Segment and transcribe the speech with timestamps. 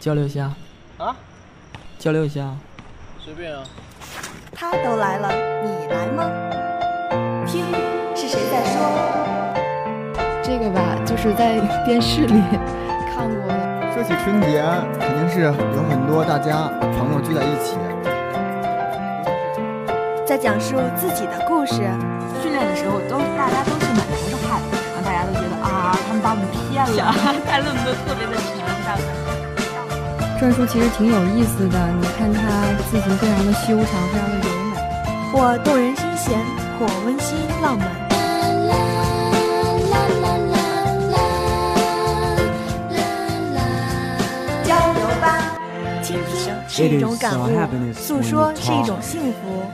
[0.00, 0.52] 交流一下
[0.98, 1.16] 啊，
[1.98, 2.54] 交流一下，
[3.18, 3.64] 随便啊。
[4.54, 5.32] 他都来了，
[5.62, 6.30] 你来吗？
[7.46, 7.64] 听，
[8.14, 8.78] 是谁在说？
[10.42, 12.42] 这个吧，就是在电视里
[13.14, 13.94] 看过的。
[13.94, 14.62] 说起春节，
[15.00, 16.68] 肯定是有很多大家
[16.98, 17.78] 朋友聚在一起，
[20.26, 21.76] 在讲述自己的故事。
[22.42, 23.83] 训练的时候都大家都
[26.14, 27.12] 们把我们骗了，
[27.44, 28.46] 带了那么多特别的沉，
[28.86, 29.02] 大家。
[30.38, 32.38] 篆书其实挺有意思的，你看它
[32.90, 34.72] 字形非常的修长，非常的柔美，
[35.32, 36.38] 或动人心弦，
[36.78, 37.90] 或温馨浪漫。
[44.62, 45.26] 交流吧，
[46.02, 47.42] 倾听是一种感悟，
[47.94, 49.64] 诉说是一种幸福。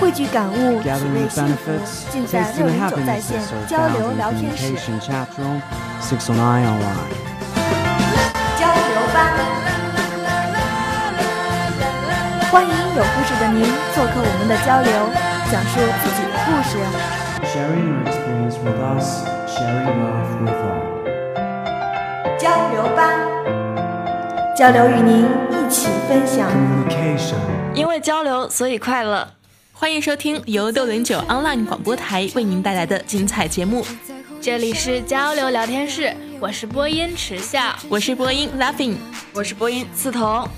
[0.00, 1.70] 汇聚感悟，体味幸福，
[2.10, 4.74] 尽在六零九在线交流聊天室。
[8.58, 9.18] 交流吧，
[12.50, 14.92] 欢迎有故事的您做客我们的交流，
[15.50, 16.70] 讲述自己的故事。
[22.38, 23.00] 交流吧，
[24.56, 26.50] 交流与您一起分享。
[27.74, 29.28] 因为交流，所以快乐。
[29.76, 33.84] 欢迎收听由六零九 online 广播台为您带来的精彩节目。
[34.40, 38.94] 这里是交流聊天室，我是播音迟笑，我是播音 Laughing，
[39.34, 40.48] 我是播音刺桐。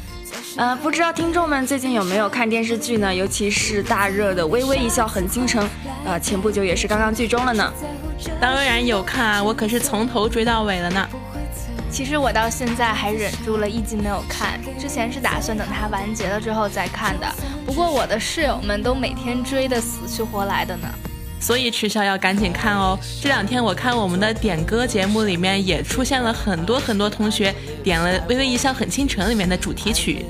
[0.56, 3.12] 呃，不知道听众们最近有没有看电视剧呢？
[3.12, 5.64] 尤其是大热的《微微一笑很倾城》，
[6.04, 7.72] 呃，前不久也是刚刚剧终了呢。
[8.38, 11.08] 当然有看啊，我可是从头追到尾了呢。
[11.96, 17.26] 其实我到现在还忍住了一集没有看，之前是打算等它完结了之后再看的。
[17.64, 20.86] 不过我的室友们都每天追的死去活来的呢。
[21.40, 22.98] 所以迟笑要赶紧看哦！
[23.22, 30.26] 这两天我看我们的点歌节目里面也出现了很多很多同学点了《微微一笑很倾城》里面的主题曲。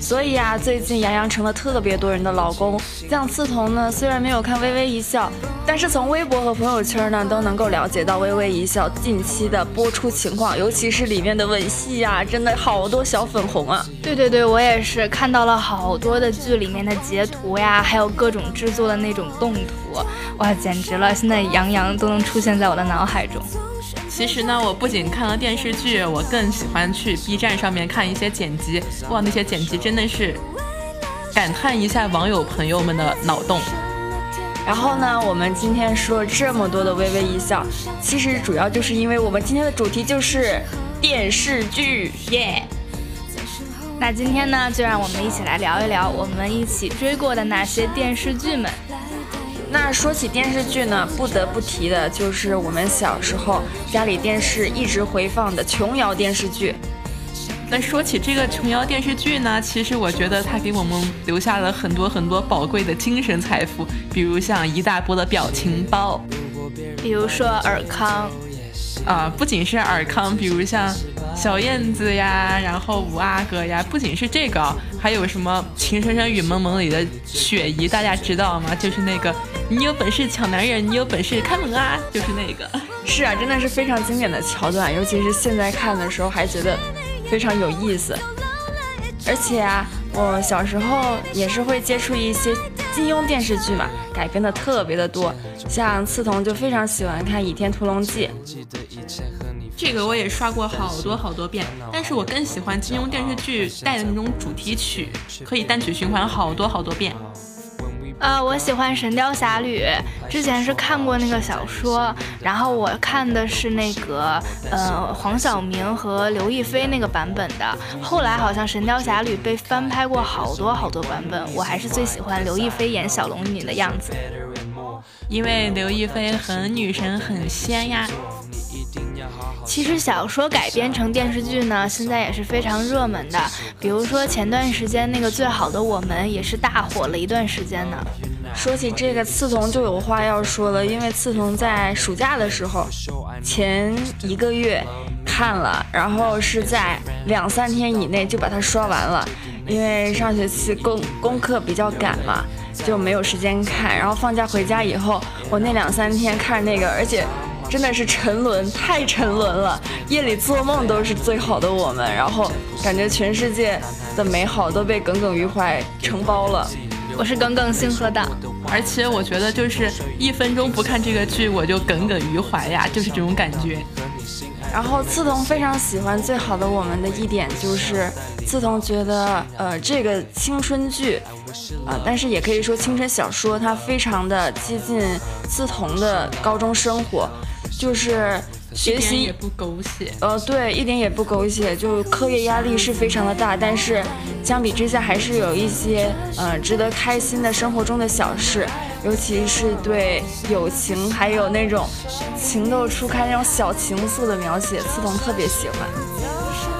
[0.00, 2.78] 所以啊，最近杨洋成了特别多人的老公。
[3.08, 5.26] 像刺桐呢，虽然没有看《微微一笑》，
[5.66, 13.84] 但是从微博和朋友圈呢都能够了解到《微微一笑》近期的播出情况，尤其是里面的吻戏呀，真的好多小粉红啊！
[14.02, 20.04] 对对对，我也是看到了好多的剧里面的截图呀，还有各种制作的那种动图，
[20.38, 21.14] 哇，简直了！
[21.14, 23.40] 现在杨洋都能出现在我的脑海中。
[24.20, 28.82] 其实呢，我不仅看了电视剧，我更喜欢去 B 站上面看一些剪辑。
[29.08, 30.38] 哇，那些剪辑真的是
[31.34, 33.58] 感叹一下网友朋友们的脑洞。
[34.66, 37.64] 然后呢，我们今天说了这么多的微微一笑，
[38.02, 40.60] 其实主要就是因为我们今天的主题就是
[41.00, 42.62] 电视剧耶。
[43.98, 48.70] 那今天呢，就让我们一起来聊一聊我们一起追过的那些电视剧们。
[49.72, 56.74] 那说起电视剧呢，不得不提的就是我们小时候家里电视一直回放的琼瑶电视剧。
[57.70, 66.20] 那说起这个琼瑶电视剧呢，其实我觉得它给我们留下了很多很多宝贵的精神财富，比如像一大波的表情包，
[67.00, 68.28] 比如说尔康，
[69.06, 70.92] 啊，不仅是尔康，比如像
[71.40, 74.62] 小燕子呀，然后五阿哥呀，不仅是这个，
[75.00, 78.74] 还有什么《情深深雨蒙蒙》里的雪姨，大家知道吗？
[78.74, 79.34] 就是那个。
[79.70, 81.98] 你有本事抢男人，你有本事开门啊！
[82.12, 82.70] 就是那个，
[83.06, 86.78] 是啊，真的是非常经典的桥段，尤其是现在看的时候还觉得
[87.30, 88.14] 非常有意思。
[89.26, 92.52] 而且啊，我小时候也是会接触一些
[92.92, 95.32] 金庸电视剧嘛，改编的特别的多，
[95.68, 98.28] 像刺桐就非常喜欢看《倚天屠龙记》，
[99.76, 101.64] 这个我也刷过好多好多遍。
[101.92, 105.08] 但是我更喜欢金庸电视剧带的那种主题曲，
[105.44, 107.14] 可以单曲循环好多好多遍。
[108.20, 109.82] 呃，我喜欢《神雕侠侣》，
[110.28, 117.78] 之前是看过那个小说，然后我看的是那个呃黄晓明和刘亦菲那个版本的。
[118.02, 124.12] 后来好像《神雕侠侣》被翻拍过好多好多版本，我还是最喜欢刘亦菲演小龙女的样子，
[125.28, 128.06] 因为刘亦菲很女神，很仙呀。
[129.70, 133.38] 其实小说改编成电视剧呢，现在也是非常热门的。
[133.78, 137.96] 比如说前段时间那个《最好的我们》也是大火了一段时间呢。
[138.52, 142.84] 说起这个，刺桐就有话要说了，因为刺桐在暑假的时候
[143.44, 143.94] 前
[144.24, 144.84] 一个月
[145.24, 149.24] 看了，然后是在两三天以内就把它刷完了。
[149.68, 152.44] 因为上学期功功课比较赶嘛，
[152.84, 153.96] 就没有时间看。
[153.96, 157.24] 然后放假回家以后，我那两三天看那个，而且。
[157.70, 159.80] 真的是沉沦，太沉沦了。
[160.08, 162.50] 夜里做梦都是最好的我们，然后
[162.82, 163.80] 感觉全世界
[164.16, 166.68] 的美好都被耿耿于怀承包了。
[167.16, 168.28] 我是耿耿星河党，
[168.68, 169.88] 而且我觉得就是
[170.18, 173.78] 一分钟不看这个剧我就耿耿于怀呀，就是这种感觉。
[174.72, 178.10] 然后刺桐非常喜欢《最好的我们》的一点就是，
[178.46, 181.20] 刺桐觉得呃这个青春剧，
[181.86, 185.00] 啊，但是也可以说青春小说，它非常的接近
[185.48, 187.28] 刺桐的高中生活，
[187.80, 188.38] 就是。
[188.72, 194.00] 学习也不狗血，呃，对，一点也不狗血，就课业压力是非常的大，但是
[194.44, 198.64] 相比之下还是有一些呃值得开心的生活中的小事，
[199.04, 201.84] 尤其是对友情还有那种
[202.40, 205.78] 情窦初开那种小情愫的描写，刺桐特别喜欢。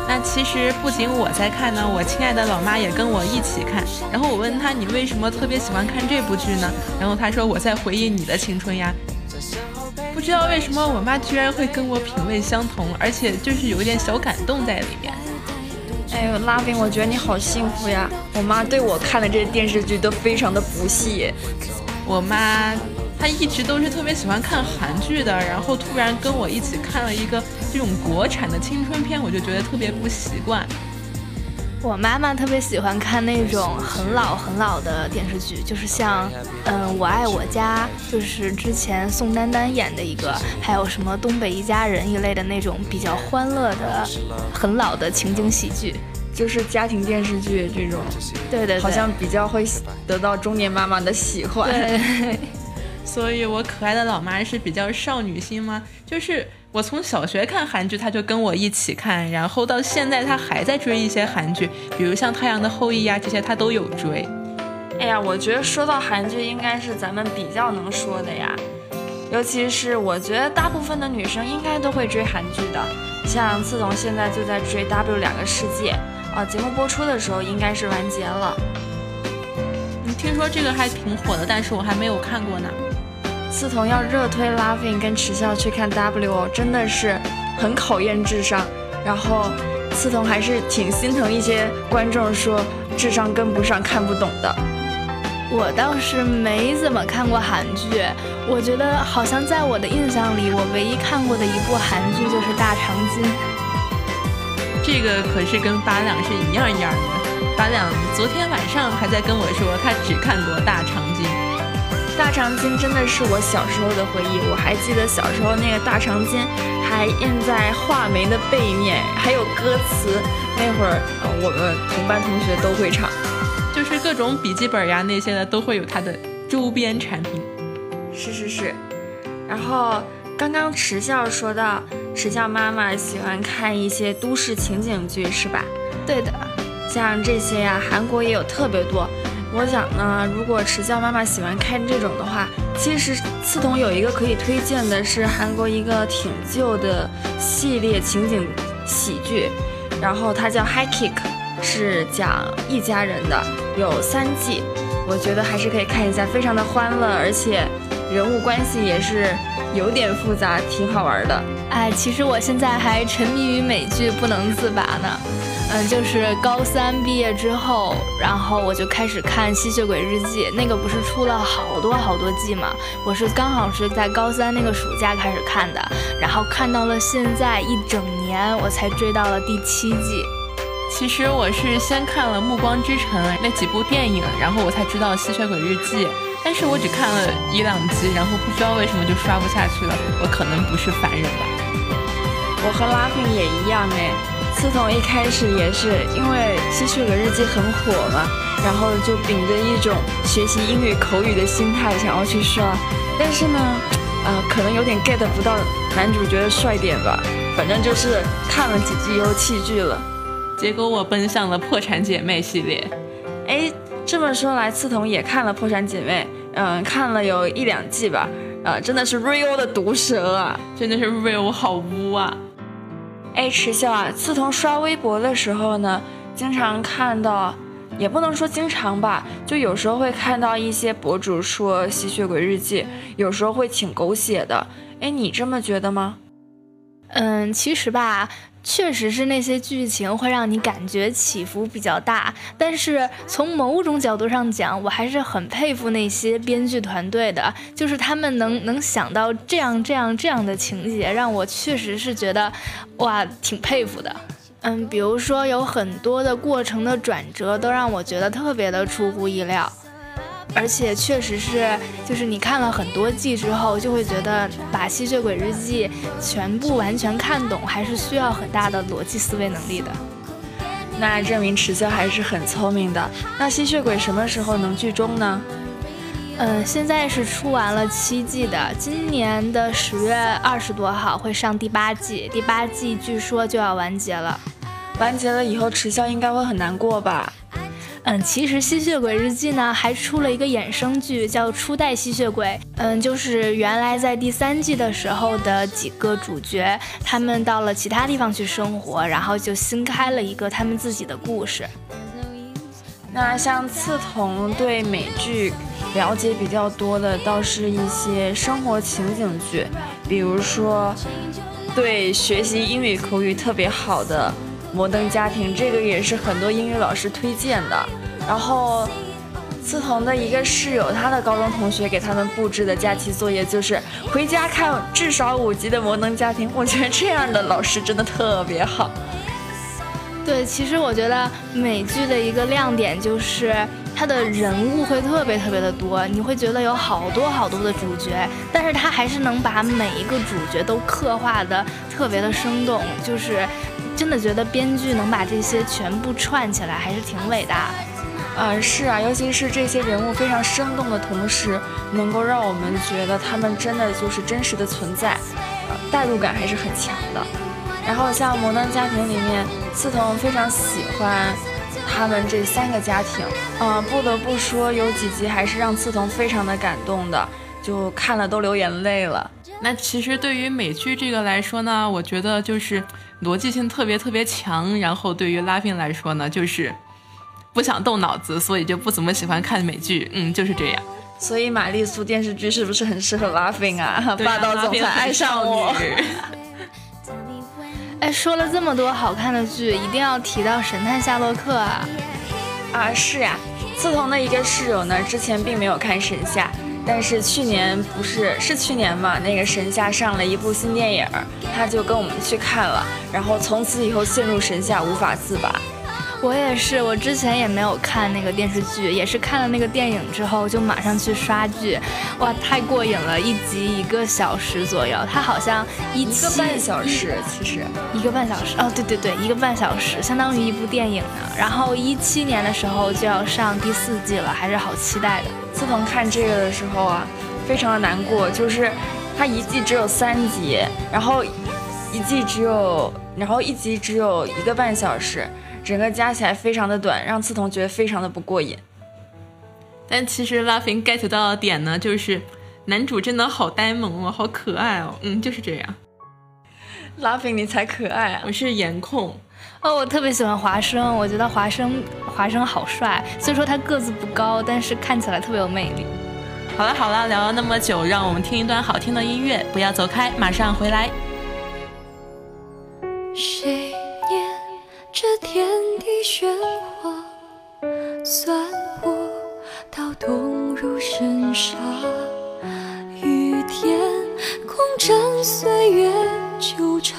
[0.06, 6.70] 那其实不仅我在看呢，我亲爱的老妈也跟我一起看，然后我问她你为什么特别喜欢看这部剧呢？
[7.00, 8.94] 然后她说我在回忆你的青春呀。
[10.20, 15.14] 不知道为什么我妈居然会跟我品味相同，而且就是有一点小感动在里面。
[16.12, 18.06] 哎呦，拉菲，我觉得你好幸福呀！
[18.34, 21.32] 我妈对我看的这些电视剧都非常的不屑。
[22.04, 22.74] 我妈
[23.18, 27.42] 她一直都是特别喜欢看韩剧的，然后突然跟我一起看了一个
[27.72, 30.68] 这种国产的青春片，我就觉得特别不习惯。
[31.82, 36.30] 我妈妈特别喜欢看那种很老很老的电视剧，就是像，
[36.64, 40.30] 嗯，我爱我家，就是之前宋丹丹演的一个，
[40.60, 44.06] 还有什么东北一家人一类的那种比较欢乐的、
[44.52, 45.94] 很老的情景喜剧，
[46.34, 48.02] 就是家庭电视剧这种。
[48.50, 49.64] 对对，好像比较会
[50.06, 51.70] 得到中年妈妈的喜欢。
[51.70, 52.38] 对，
[53.06, 55.82] 所以我可爱的老妈是比较少女心吗？
[56.04, 56.46] 就是。
[56.72, 61.68] 我从小学看韩剧，他就跟我一起看，然后到现在他还在追一些韩剧，
[61.98, 64.24] 比如像《太阳的后裔》呀，这些他都有追。
[65.00, 68.54] 哎呀，我觉得说到韩剧，应该是咱们比较能说的呀，
[69.32, 72.80] 尤其是我觉得大部分的女生应该都会追韩剧的，
[73.26, 75.92] 像刺桐现在就在追《W 两个世界》，
[76.36, 78.54] 啊，节目播出的时候应该是完结了。
[80.04, 82.68] 你听说这个还挺火的，但是我还没有看过呢。
[83.50, 87.20] 刺桐要热推 Laughing 跟迟笑去看 W 哦，真的是
[87.58, 88.64] 很考验智商。
[89.04, 89.50] 然后
[89.92, 92.60] 刺桐还是挺心疼一些观众说
[92.96, 94.54] 智商跟不上看不懂的。
[95.50, 98.04] 我倒是没怎么看过韩剧，
[98.46, 103.24] 我觉得好像在我的印象里，我唯一看过的一部韩剧就是《大长今》。
[104.84, 106.98] 这个可是跟八两是一样一样的。
[107.58, 111.26] 八两昨天晚上还在跟我说，他只看过《大长今》。
[112.18, 116.40] 大长今真的是我小时候的回忆，我还记得小时候那个大长今
[116.84, 120.20] 还印在画眉的背面，还有歌词。
[120.56, 121.00] 那会儿
[121.42, 123.08] 我们同班同学都会唱，
[123.74, 126.14] 就是各种笔记本呀那些的都会有它的
[126.48, 127.42] 周边产品。
[128.12, 128.74] 是是是。
[129.48, 130.02] 然后
[130.36, 131.82] 刚刚迟笑说到，
[132.14, 135.64] 迟笑妈妈喜欢看一些都市情景剧，是吧？
[136.06, 136.30] 对的，
[136.88, 139.08] 像这些呀，韩国也有特别多。
[139.52, 142.48] 我想呢，如果迟笑妈妈喜欢看这种的话，
[142.78, 147.08] 其实刺桐有一个可以推荐的是韩国一个挺旧的
[147.38, 148.46] 系列情景
[148.86, 149.50] 喜剧，
[150.00, 151.12] 然后它叫《High Kick》，
[151.60, 153.44] 是讲一家人的，
[153.76, 154.62] 有三季，
[155.08, 157.66] 我觉得还是可以看一下，非常的欢乐，而且
[158.14, 159.34] 人物关系也是
[159.74, 161.42] 有点复杂，挺好玩的。
[161.70, 165.20] 哎，其实我现在还沉迷于美剧不能自拔呢。
[165.72, 172.74] 嗯，就是高三毕业之后，然后我就开始看《吸血鬼日记》，那个不是出了好多好多季嘛？
[173.06, 175.80] 我是刚好是在高三那个暑假开始看的，
[176.20, 180.24] 然后看到了现在一整年，我才追到了第七季。
[180.90, 186.04] 其实我是先看了《暮光之城》那几部电影，然后我才知道《吸血鬼日记》，
[186.44, 189.94] 但是我只看了一两集，然后不知道为什么就刷不下去了。
[190.20, 191.46] 我可能不是凡人吧？
[192.64, 194.10] 我和拉菲也一样哎。
[194.52, 198.28] 刺桐一开始也是因为《吸血鬼日记》很火嘛，
[198.62, 202.76] 然后就秉着一种学习英语口语的心态想要去刷，
[203.18, 203.58] 但是呢，
[204.26, 205.56] 呃，可能有点 get 不到
[205.96, 207.22] 男主角的帅点吧，
[207.56, 209.98] 反正就是看了几集又弃剧了。
[210.58, 212.86] 结果我奔向了《破产姐妹》系列。
[213.46, 213.72] 哎，
[214.04, 218.28] 这么说来，刺桐也看了《破产姐妹》，嗯，看了有一两季吧，
[218.64, 222.36] 啊，真的是 real 的毒舌啊，真的是 real 好污啊。
[223.34, 224.10] 哎，迟笑啊！
[224.10, 226.00] 自从刷微博的时候呢，
[226.34, 227.54] 经常看到，
[227.98, 232.82] 也不能说经常吧，就有时候会看到一些博主说《吸血鬼日记》，
[233.16, 234.66] 有时候会挺狗血的。
[235.00, 236.18] 哎，你这么觉得吗？
[237.08, 238.28] 嗯，其实吧。
[238.62, 252.52] 确实是那些剧情会让你感觉起伏比较大，但是从某种角度上讲，我还是很佩服那些编剧团队的，就是他们能能想到这样这样这样的情节，让我确实是觉得，
[252.98, 254.14] 哇，挺佩服的。
[254.62, 259.72] 嗯，比如说有很多的过程的转折，都让我觉得特别的出乎意料。
[260.54, 265.88] 而且确实是，就是你看了很多季之后，就会觉得把《吸血鬼日记》
[266.20, 269.90] 全部完全看懂，还是需要很大的逻辑思维能力的。
[270.98, 273.10] 那证明迟潇还是很聪明的。
[273.38, 275.40] 那吸血鬼什么时候能剧终呢？
[276.36, 284.38] 嗯，现在是出完了七季的，今年的十月二十多号会上第八季，第八季据说就要完结了。
[284.98, 287.32] 完结了以后，迟潇应该会很难过吧？
[288.04, 292.46] 嗯，其实《吸血鬼日记》呢还出了一个衍生剧，叫《初代吸血鬼》。
[292.78, 301.68] 嗯，就是原来在第三季的时候的几个主角，他们到了其他地方去生活，然后就新开了一个他们自己的故事。
[303.12, 305.52] 那像刺桐对美剧
[305.94, 309.66] 了解比较多的，倒是一些生活情景剧，
[310.08, 310.94] 比如说
[311.74, 314.32] 对学习英语口语特别好的。
[314.72, 317.88] 摩登家庭这个也是很多英语老师推荐的。
[318.28, 318.88] 然后，
[319.64, 323.80] 刺桐的一个室友，他的高中同学给他们布置的假期作业就是
[324.12, 326.50] 回家看至少五集的摩登家庭。
[326.54, 328.90] 我觉得这样的老师真的特别好。
[330.24, 333.54] 对，其实我觉得美剧的一个亮点就是
[333.96, 343.44] 它的人物会特别特别的多，你会觉得有好多好多的主角，但是他还是能把每一个主角都刻画的特别的生动，就是。
[344.00, 348.42] 真的觉得编剧能把这些全部串起来，还是挺伟大的。
[348.42, 351.60] 啊，是啊，尤其是这些人物非常生动的同时，
[351.92, 355.18] 能够让我们觉得他们真的就是真实的存在，
[355.92, 357.20] 代入感还是很强的。
[357.86, 361.34] 然后像《摩登家庭》里面，刺桐非常喜欢
[361.86, 363.22] 他们这三个家庭。
[363.60, 367.28] 嗯，不得不说，有几集还是让刺桐非常的感动的，
[367.62, 369.30] 就看了都流眼泪了。
[369.62, 372.82] 那其实对于美剧这个来说呢，我觉得就是
[373.22, 374.78] 逻辑性特别特别强。
[374.80, 376.74] 然后对于拉宾来说呢，就是
[377.52, 380.10] 不想动脑子，所以就不怎么喜欢看美剧。
[380.14, 380.82] 嗯，就是这样。
[381.18, 384.16] 所以玛丽苏电视剧是不是很适合拉宾啊？
[384.24, 385.74] 霸道总裁爱上我。
[388.00, 391.86] 哎，说了这么多好看的剧，一定要提到《神探夏洛克》啊！
[392.72, 393.36] 啊，是呀。
[393.76, 396.50] 刺桐的一个室友呢，之前并没有看《神夏》。
[396.86, 399.18] 但是去年不是是去年嘛？
[399.18, 401.06] 那个神夏上了一部新电影，
[401.54, 405.54] 他就跟我们去看了，然后从此以后陷入神夏无法自拔。
[406.22, 411.78] 我也是，我之前也没有看那个电视剧，也是看了那个电影之后就马上去刷剧，
[412.18, 413.18] 哇，太过瘾了！
[413.18, 421.32] 一集一个小时左右，它好像一个半小时，其实一个半小时哦，对对对，一个半小时，相当于一部电影呢。
[421.38, 425.30] 然后一七年的时候就要上第四季了，还是好期待的。
[425.54, 427.06] 自从看这个的时候啊，
[427.48, 428.70] 非常的难过，就是
[429.16, 430.58] 它一季只有三集，
[430.92, 435.26] 然后一季只有，然后一集只有一个半小时。
[435.62, 438.56] 整个加起来非常的短，让刺桐觉得非常的不过瘾。
[439.88, 442.20] 但其实拉菲 get 到的点呢，就是
[442.66, 444.94] 男主真的好呆萌哦，好可爱哦。
[445.02, 445.74] 嗯，就是这样。
[446.98, 448.22] 拉菲你才可爱啊！
[448.26, 449.18] 我是颜控。
[449.62, 453.04] 哦，我特别喜欢华生，我觉得华生华生好帅。
[453.18, 455.84] 虽说他个子不高，但是看起来特别有魅力。
[456.56, 459.44] 好了好了，聊了那么久，让我们听一段好听的音乐。
[459.52, 460.90] 不要走开，马上回来。
[463.14, 463.59] 谁？
[466.02, 466.26] 喧
[466.80, 466.90] 哗，
[468.02, 468.34] 算
[468.82, 469.10] 我
[469.70, 471.58] 刀动如神沙。
[473.02, 473.78] 雨天
[474.46, 475.92] 空枕岁月
[476.38, 476.98] 纠缠，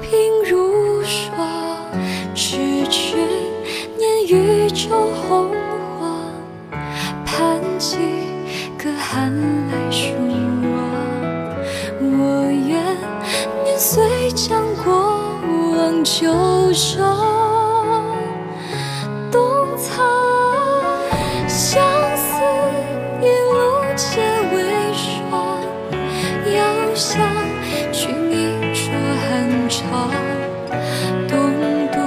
[0.00, 1.36] 鬓如霜，
[2.36, 3.16] 痴却
[3.98, 4.90] 念宇宙
[5.28, 5.50] 洪
[5.98, 6.22] 荒，
[7.26, 7.96] 盼几
[8.78, 9.34] 个寒
[9.68, 10.14] 来暑
[10.62, 10.78] 往，
[12.00, 12.80] 我愿
[13.64, 14.09] 年岁。
[16.02, 17.18] 旧伤
[19.30, 19.40] 冬
[19.76, 20.02] 藏，
[21.46, 21.82] 相
[22.16, 22.40] 思
[23.20, 24.20] 一路皆
[24.54, 24.62] 为
[24.94, 25.60] 霜。
[26.54, 26.58] 遥
[26.94, 27.20] 想
[27.92, 28.34] 君一
[28.74, 28.82] 桌
[29.28, 29.80] 寒茶，
[31.28, 31.38] 东
[31.92, 31.98] 渡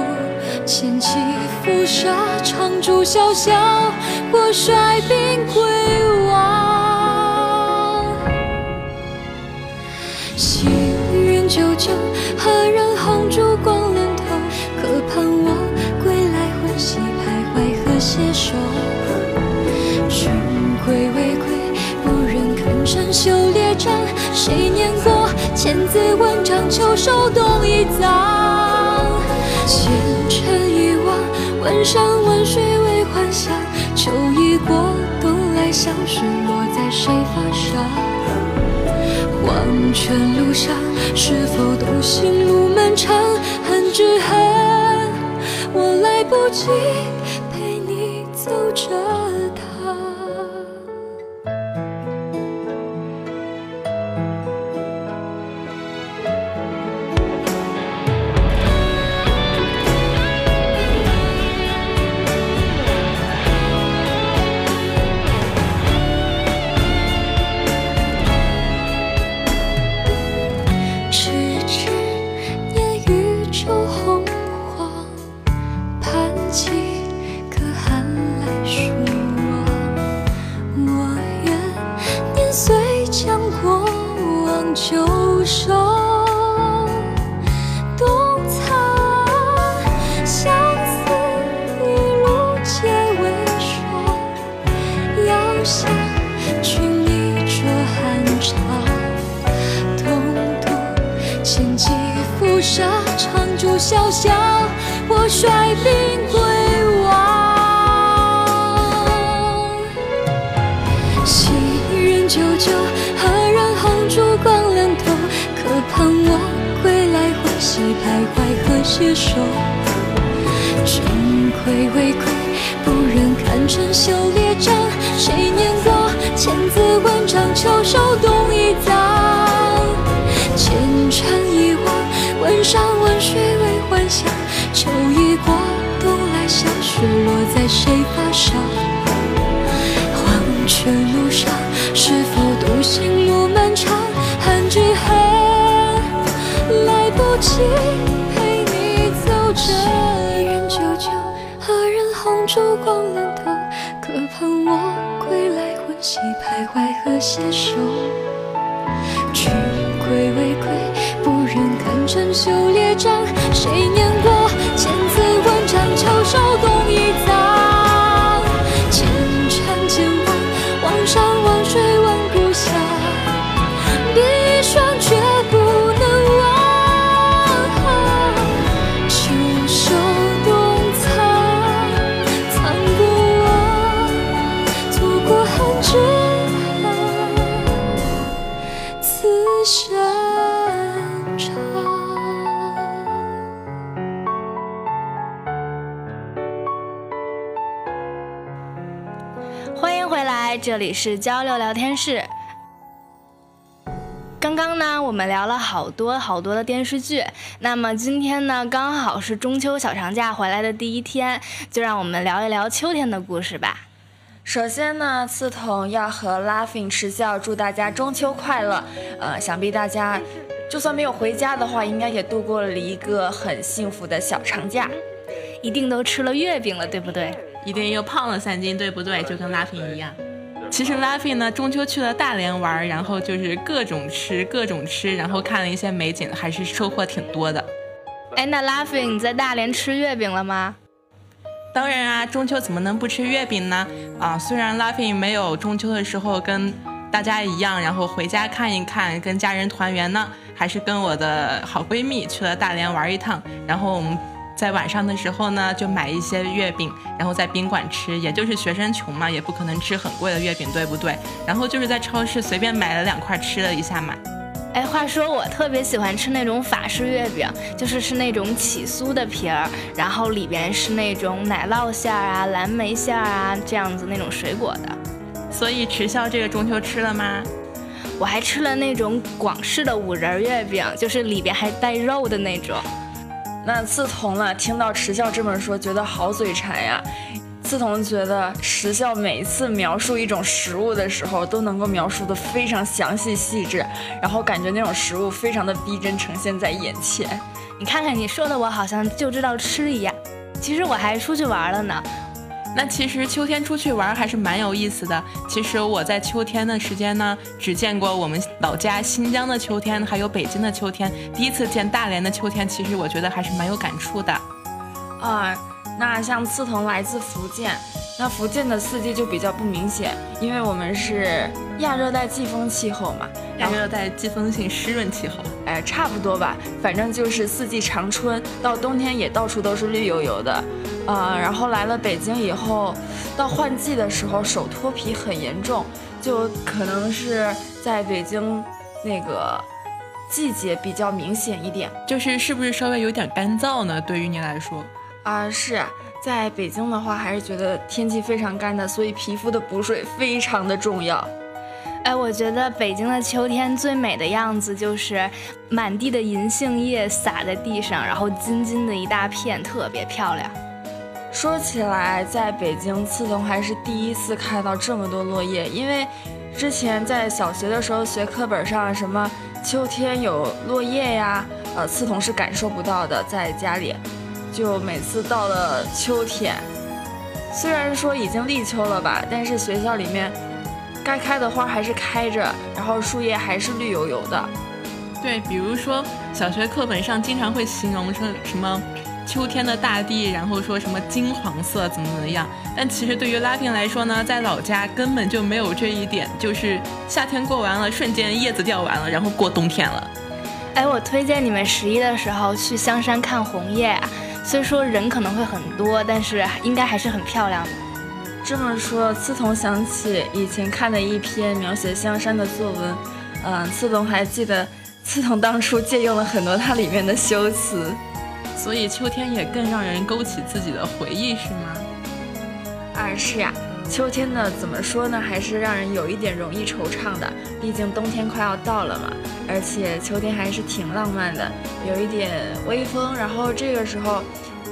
[0.66, 1.18] 千骑
[1.62, 3.52] 浮沙，长驻潇潇，
[4.32, 5.62] 或率兵归
[24.46, 29.18] 谁念过千字文章，秋收冬已藏。
[29.66, 29.90] 前
[30.28, 31.16] 尘已忘，
[31.62, 33.54] 万山万水为幻想，
[33.96, 34.76] 秋已过，
[35.18, 37.82] 冬来相识，落在谁发上？
[39.46, 40.74] 黄泉路上，
[41.14, 43.16] 是否独行路漫长？
[43.66, 44.38] 恨只恨
[45.72, 46.66] 我来不及
[47.50, 48.90] 陪你走着
[49.56, 49.73] 它。
[112.34, 112.72] 久久，
[113.16, 115.04] 何人红烛光冷透？
[115.54, 116.30] 可盼我
[116.82, 119.36] 归来欢喜徘徊，何携手。
[120.84, 120.98] 君
[121.62, 122.24] 归未归，
[122.84, 124.74] 不忍看春秋列张。
[125.16, 129.86] 谁念过千字文章，秋收冬已藏。
[130.56, 130.74] 前
[131.12, 131.94] 尘遗忘，
[132.42, 134.26] 问山问水为幻想。
[134.72, 135.54] 秋已过，
[136.00, 138.56] 冬来小雪落在谁发上？
[140.16, 141.48] 黄泉路上，
[152.84, 153.44] 光亮透？
[154.02, 157.72] 可盼我归来魂兮徘徊和携手。
[159.32, 159.50] 君
[160.00, 160.68] 归未归，
[161.24, 163.26] 不忍看春秋列张。
[163.54, 164.03] 谁念
[199.76, 202.22] 欢迎回来，这里是交流聊天室。
[204.38, 207.24] 刚刚呢，我们聊了好多好多的电视剧。
[207.58, 213.80] 那么今天呢，刚好是中秋小长假回来的第一天，就让我们聊一聊秋天的故事吧。
[214.44, 218.82] 首先呢，刺桐要和 Laughing 持笑祝大家中秋快乐。
[219.18, 220.20] 呃，想必大家
[220.70, 224.88] 就算没有回家的话，应该也度过了一个很幸福的小长假。
[225.62, 227.34] 一定都吃了月饼了，对不对？
[227.64, 229.22] 一定又胖了三斤，对不对？
[229.22, 230.12] 就跟 Laughing 一样。
[230.70, 237.64] 其实 Laughing 呢，中秋去了大连玩，然后就是各种吃，各种吃，然后看了一些美景，还是收获挺多的。
[238.36, 240.74] 哎，那 Laughing 你在大连吃月饼了吗？
[241.72, 243.86] 当然啊，中秋怎么能不吃月饼呢？
[244.18, 246.72] 啊，虽然 Laughing 没有中秋的时候跟
[247.12, 254.18] 大家一样，然后回家看一看，跟家人团圆呢，还是跟我的好闺蜜去了大连玩一趟，然后我们。
[254.56, 261.16] 在晚上的时候呢，就买一些月饼，然后在宾馆吃，也就是学生穷嘛，也不可能吃很贵的月饼，对不对？
[261.46, 264.14] 然后就是在超市随便买了两块吃了一下嘛。
[264.74, 274.98] 哎，话说我特别喜欢吃那种法式月饼，就是是那种起酥的皮儿，然后里边是那种奶酪馅儿啊、蓝莓馅儿啊这样子那种水果的。
[275.50, 277.42] 所以迟笑这个中秋吃了吗？
[278.18, 282.76] 我还吃了那种广式的五仁月饼，就是里边还带肉的那种。
[283.66, 287.02] 那刺桐呢，听到迟笑这么说，觉得好嘴馋呀。
[287.62, 293.84] 刺桐觉得迟笑每一次描述一种食物的时候，都能够描述的非常详细细致，
[294.20, 297.40] 然后感觉那种食物非常的逼真，呈现在眼前。
[297.78, 300.14] 你看看你说的，我好像就知道吃一样。
[300.60, 302.02] 其实我还出去玩了呢。
[302.76, 305.24] 那其实秋天出去玩还是蛮有意思的。
[305.48, 311.10] 其实我在秋天的时间呢，只见过我们老家新疆的秋天，还有北京的秋天。
[311.34, 314.32] 第一次见大连的秋天，其实我觉得还是蛮有感触的。
[315.20, 315.54] 啊，
[315.98, 317.76] 那像刺桐来自福建，
[318.18, 325.36] 那福建的四季就比较不明显，因为我们是亚热带季风气候嘛，亚热带季风性湿润气候。
[325.66, 330.62] 哎，差不多吧，反正就是四季常春，到冬天也到处都是绿油油的。
[331.06, 332.94] 呃，然后来了北京以后，
[333.36, 335.84] 到换季的时候手脱皮很严重，
[336.20, 338.64] 就可能是在北京
[339.04, 339.62] 那个
[340.30, 341.90] 季节比较明显一点。
[342.08, 344.00] 就是是不是稍微有点干燥呢？
[344.00, 344.82] 对于你来说？
[345.24, 345.82] 啊、是
[346.22, 351.26] 在北京的话，还是觉得天气非常干的，所以皮肤的补水非常的重要。
[352.04, 355.30] 哎，我觉得北京的秋天最美的样子就是
[355.70, 360.50] 满地的银杏叶洒在地上，然后金金的一大片，特别漂亮。
[361.34, 366.06] 说起来，在北京，刺桐还是第一次看到这么多落叶，因为
[366.56, 369.28] 之前在小学的时候学课本上什么
[369.62, 371.44] 秋天有落叶呀，
[371.74, 373.92] 呃，刺桐是感受不到的，在家里，
[374.52, 376.54] 就每次到了秋天，
[377.52, 380.32] 虽然说已经立秋了吧，但是学校里面。
[381.04, 382.40] 该开的花还是开着，
[382.74, 384.42] 然后树叶还是绿油油的。
[385.20, 388.80] 对，比如说小学课本上经常会形容成什么
[389.34, 392.46] 秋天的大地，然后说什么金黄色怎么怎么样。
[392.76, 400.10] 但其实对于拉丁来说呢，在老家根本就没有这一点，就是夏天过完了，瞬间叶子掉完了，然后过冬天了。
[400.76, 404.00] 哎，我推荐你们十一的时候去香山看红叶，
[404.44, 407.70] 虽说人可能会很多，但是应该还是很漂亮的。
[408.44, 412.94] 这么说，刺桐想起以前看的一篇描写香山的作文，
[413.44, 414.64] 嗯，刺桐还记得，
[415.02, 417.92] 刺桐当初借用了很多它里面的修辞，
[418.64, 421.76] 所以秋天也更让人勾起自己的回忆，是吗？
[422.94, 423.52] 啊，是呀，
[423.90, 429.12] 秋天呢，怎么说呢，还是让人有一点容易惆怅的，毕竟冬天快要到了嘛，
[429.46, 431.52] 而且秋天还是挺浪漫的，
[431.86, 432.30] 有一点
[432.66, 434.22] 微风，然后这个时候，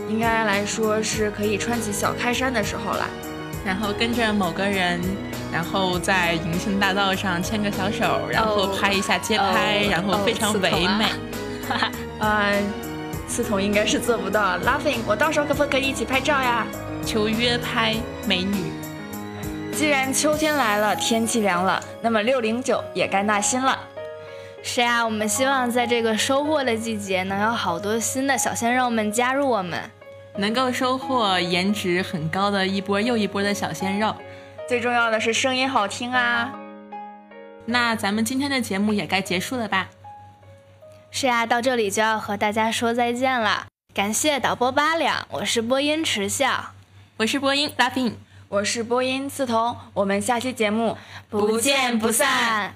[0.09, 3.07] 应该来说是可以穿起小开衫的时候了。
[3.63, 5.03] 然后跟着某个人，
[5.53, 11.05] 然后在银杏大道上牵个小手，然后拍一下街拍，然后非常唯美。
[11.69, 12.59] 哈哈，呃，
[13.33, 14.59] 刺桐应该是做不到。
[14.59, 16.67] Laughing，我到时候可不可以一起拍照呀？
[17.03, 18.71] 求约拍，美女。
[19.73, 23.79] 既然秋天来了，天气凉了，那么六零九也该纳新了。
[24.63, 29.81] 是呀，我们希望在这个收获的季节，能有好多新的小鲜肉们加入我们。
[30.37, 34.15] 能够收获颜值很高的一波又一波的小鲜肉，
[34.69, 36.53] 最重要的是声音好听啊！
[37.65, 39.89] 那咱们今天的节目也该结束了吧？
[41.15, 43.67] 是呀，到这里就要和大家说再见了。
[43.93, 46.71] 感谢导播八两，我是播音迟笑，
[47.19, 48.15] 我是播音 Laughing，
[48.49, 50.97] 我是播音刺桐，我们下期节目
[51.29, 52.75] 不见不散。